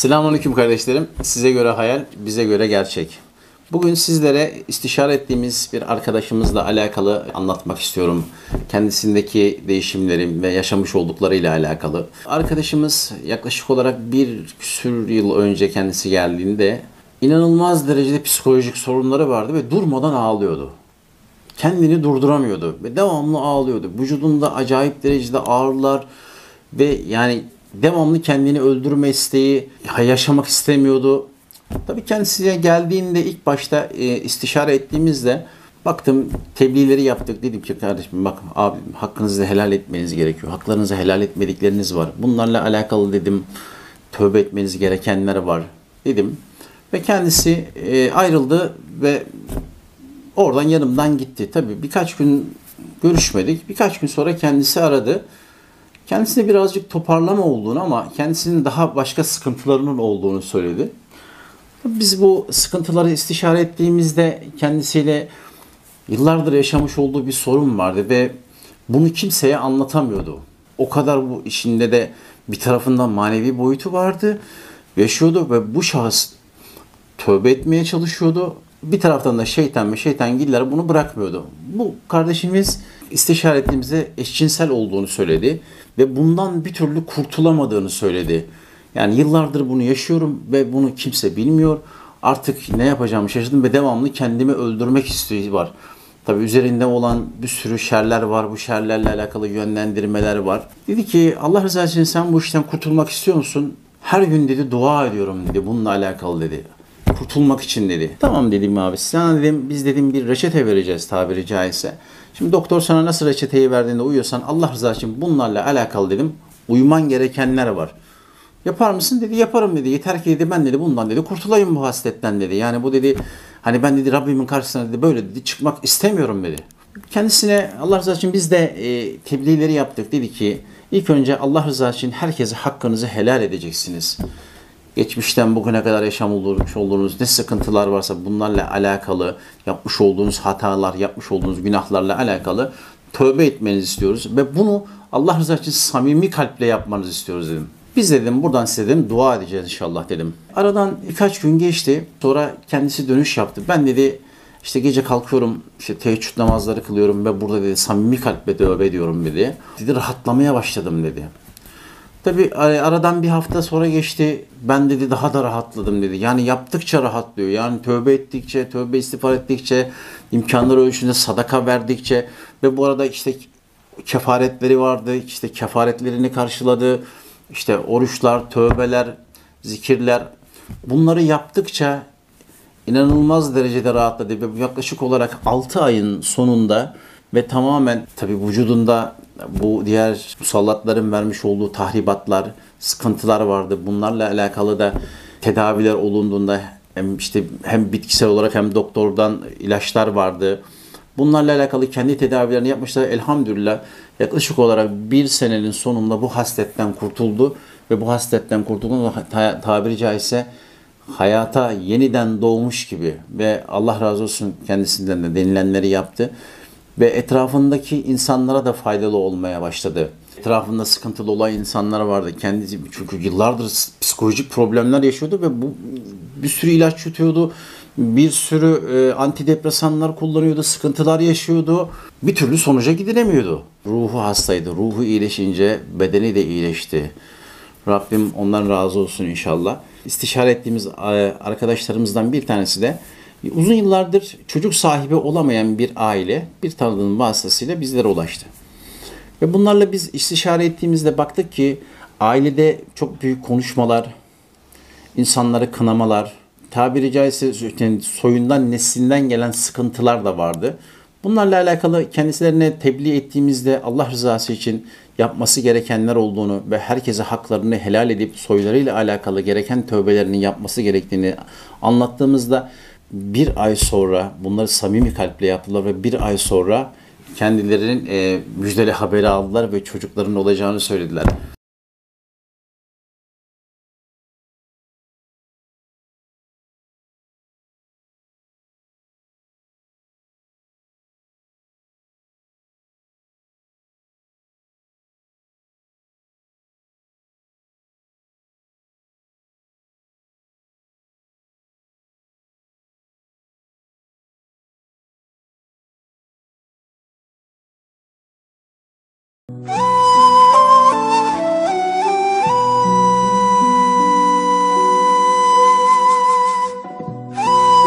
[0.00, 1.08] Selamünaleyküm kardeşlerim.
[1.22, 3.18] Size göre hayal, bize göre gerçek.
[3.72, 8.24] Bugün sizlere istişare ettiğimiz bir arkadaşımızla alakalı anlatmak istiyorum.
[8.68, 12.06] Kendisindeki değişimleri ve yaşamış olduklarıyla alakalı.
[12.26, 16.82] Arkadaşımız yaklaşık olarak bir küsür yıl önce kendisi geldiğinde
[17.20, 20.70] inanılmaz derecede psikolojik sorunları vardı ve durmadan ağlıyordu
[21.56, 23.90] kendini durduramıyordu ve devamlı ağlıyordu.
[23.98, 26.06] Vücudunda acayip derecede ağrılar
[26.72, 31.26] ve yani devamlı kendini öldürme isteği, yaşamak istemiyordu.
[31.86, 35.46] Tabii kendisine geldiğinde ilk başta e, istişare ettiğimizde
[35.84, 37.42] baktım tebliğleri yaptık.
[37.42, 40.52] Dedim ki kardeşim bak abi hakkınızı helal etmeniz gerekiyor.
[40.52, 42.10] Haklarınızı helal etmedikleriniz var.
[42.18, 43.44] Bunlarla alakalı dedim
[44.12, 45.62] tövbe etmeniz gerekenler var
[46.04, 46.36] dedim.
[46.92, 49.22] Ve kendisi e, ayrıldı ve
[50.36, 51.50] oradan yanımdan gitti.
[51.52, 52.54] Tabii birkaç gün
[53.02, 53.68] görüşmedik.
[53.68, 55.24] Birkaç gün sonra kendisi aradı.
[56.10, 60.92] Kendisine birazcık toparlama olduğunu ama kendisinin daha başka sıkıntılarının olduğunu söyledi.
[61.84, 65.28] Biz bu sıkıntıları istişare ettiğimizde kendisiyle
[66.08, 68.32] yıllardır yaşamış olduğu bir sorun vardı ve
[68.88, 70.40] bunu kimseye anlatamıyordu.
[70.78, 72.10] O kadar bu işinde de
[72.48, 74.40] bir tarafından manevi boyutu vardı.
[74.96, 76.32] Yaşıyordu ve bu şahıs
[77.18, 78.56] tövbe etmeye çalışıyordu.
[78.82, 81.46] Bir taraftan da şeytan ve şeytan giller bunu bırakmıyordu.
[81.74, 82.80] Bu kardeşimiz
[83.10, 85.60] istişare ettiğimizde eşcinsel olduğunu söyledi
[85.98, 88.46] ve bundan bir türlü kurtulamadığını söyledi.
[88.94, 91.78] Yani yıllardır bunu yaşıyorum ve bunu kimse bilmiyor.
[92.22, 95.72] Artık ne yapacağımı şaşırdım ve devamlı kendimi öldürmek isteği var.
[96.24, 98.50] Tabi üzerinde olan bir sürü şerler var.
[98.50, 100.68] Bu şerlerle alakalı yönlendirmeler var.
[100.88, 103.74] Dedi ki Allah rızası için sen bu işten kurtulmak istiyor musun?
[104.02, 105.66] Her gün dedi dua ediyorum dedi.
[105.66, 106.64] Bununla alakalı dedi.
[107.20, 108.16] Kurtulmak için dedi.
[108.20, 108.96] Tamam dedim abi.
[108.96, 111.94] Sana dedim biz dedim bir reçete vereceğiz tabiri caizse.
[112.34, 116.32] Şimdi doktor sana nasıl reçeteyi verdiğinde uyuyorsan Allah rızası için bunlarla alakalı dedim.
[116.68, 117.94] Uyman gerekenler var.
[118.64, 119.88] Yapar mısın dedi yaparım dedi.
[119.88, 122.54] Yeter ki dedi ben dedi bundan dedi kurtulayım bu hasletten dedi.
[122.54, 123.16] Yani bu dedi
[123.62, 126.56] hani ben dedi Rabbimin karşısına dedi böyle dedi çıkmak istemiyorum dedi.
[127.10, 130.12] Kendisine Allah rızası için biz de e, tebliğleri yaptık.
[130.12, 130.60] Dedi ki
[130.92, 134.18] ilk önce Allah rızası için herkese hakkınızı helal edeceksiniz.
[135.00, 141.62] Geçmişten bugüne kadar yaşamış olduğunuz ne sıkıntılar varsa bunlarla alakalı yapmış olduğunuz hatalar, yapmış olduğunuz
[141.62, 142.72] günahlarla alakalı
[143.12, 144.36] tövbe etmenizi istiyoruz.
[144.36, 147.68] Ve bunu Allah rızası için samimi kalple yapmanızı istiyoruz dedim.
[147.96, 150.34] Biz dedim buradan size dedim dua edeceğiz inşallah dedim.
[150.56, 152.06] Aradan birkaç gün geçti.
[152.22, 153.62] Sonra kendisi dönüş yaptı.
[153.68, 154.20] Ben dedi
[154.62, 159.56] işte gece kalkıyorum işte teheccüd namazları kılıyorum ve burada dedi samimi kalple tövbe ediyorum dedi.
[159.80, 161.28] Dedi rahatlamaya başladım dedi.
[162.24, 164.44] Tabi aradan bir hafta sonra geçti.
[164.62, 166.16] Ben dedi daha da rahatladım dedi.
[166.16, 167.48] Yani yaptıkça rahatlıyor.
[167.48, 169.90] Yani tövbe ettikçe, tövbe istiğfar ettikçe,
[170.32, 172.28] imkanlar ölçüsünde sadaka verdikçe
[172.62, 173.34] ve bu arada işte
[174.06, 175.16] kefaretleri vardı.
[175.16, 177.02] İşte kefaretlerini karşıladı.
[177.50, 179.08] İşte oruçlar, tövbeler,
[179.62, 180.22] zikirler
[180.86, 182.02] bunları yaptıkça
[182.86, 186.96] inanılmaz derecede rahatladı ve yaklaşık olarak 6 ayın sonunda
[187.34, 189.16] ve tamamen tabi vücudunda
[189.48, 193.78] bu diğer musallatların vermiş olduğu tahribatlar, sıkıntılar vardı.
[193.86, 194.92] Bunlarla alakalı da
[195.40, 196.60] tedaviler olunduğunda
[196.94, 200.62] hem işte hem bitkisel olarak hem doktordan ilaçlar vardı.
[201.18, 203.02] Bunlarla alakalı kendi tedavilerini yapmışlar.
[203.02, 203.78] Elhamdülillah
[204.20, 207.56] yaklaşık olarak bir senenin sonunda bu hasletten kurtuldu
[207.90, 209.12] ve bu hasletten kurtuldu
[209.62, 210.46] tabiri caizse
[211.16, 216.30] hayata yeniden doğmuş gibi ve Allah razı olsun kendisinden de denilenleri yaptı
[216.98, 220.10] ve etrafındaki insanlara da faydalı olmaya başladı.
[220.38, 222.36] Etrafında sıkıntılı olan insanlar vardı.
[222.40, 225.74] Kendisi çünkü yıllardır psikolojik problemler yaşıyordu ve bu
[226.42, 227.52] bir sürü ilaç yutuyordu.
[227.98, 231.88] Bir sürü e, antidepresanlar kullanıyordu, sıkıntılar yaşıyordu.
[232.22, 233.62] Bir türlü sonuca gidilemiyordu.
[233.86, 234.70] Ruhu hastaydı.
[234.70, 237.10] Ruhu iyileşince bedeni de iyileşti.
[237.88, 239.78] Rabbim ondan razı olsun inşallah.
[240.04, 240.90] İstişare ettiğimiz e,
[241.40, 242.98] arkadaşlarımızdan bir tanesi de
[243.44, 248.46] Uzun yıllardır çocuk sahibi olamayan bir aile bir tanıdığın vasıtasıyla bizlere ulaştı.
[249.42, 251.80] Ve bunlarla biz istişare ettiğimizde baktık ki
[252.20, 254.14] ailede çok büyük konuşmalar,
[255.16, 256.32] insanları kınamalar,
[256.70, 257.52] tabiri caizse
[258.00, 260.78] soyundan neslinden gelen sıkıntılar da vardı.
[261.24, 264.86] Bunlarla alakalı kendislerine tebliğ ettiğimizde Allah rızası için
[265.18, 271.34] yapması gerekenler olduğunu ve herkese haklarını helal edip soylarıyla alakalı gereken tövbelerini yapması gerektiğini
[271.82, 272.70] anlattığımızda
[273.12, 276.92] bir ay sonra bunları samimi kalple yaptılar ve bir ay sonra
[277.36, 281.24] kendilerinin e, müjdeli haberi aldılar ve çocukların olacağını söylediler.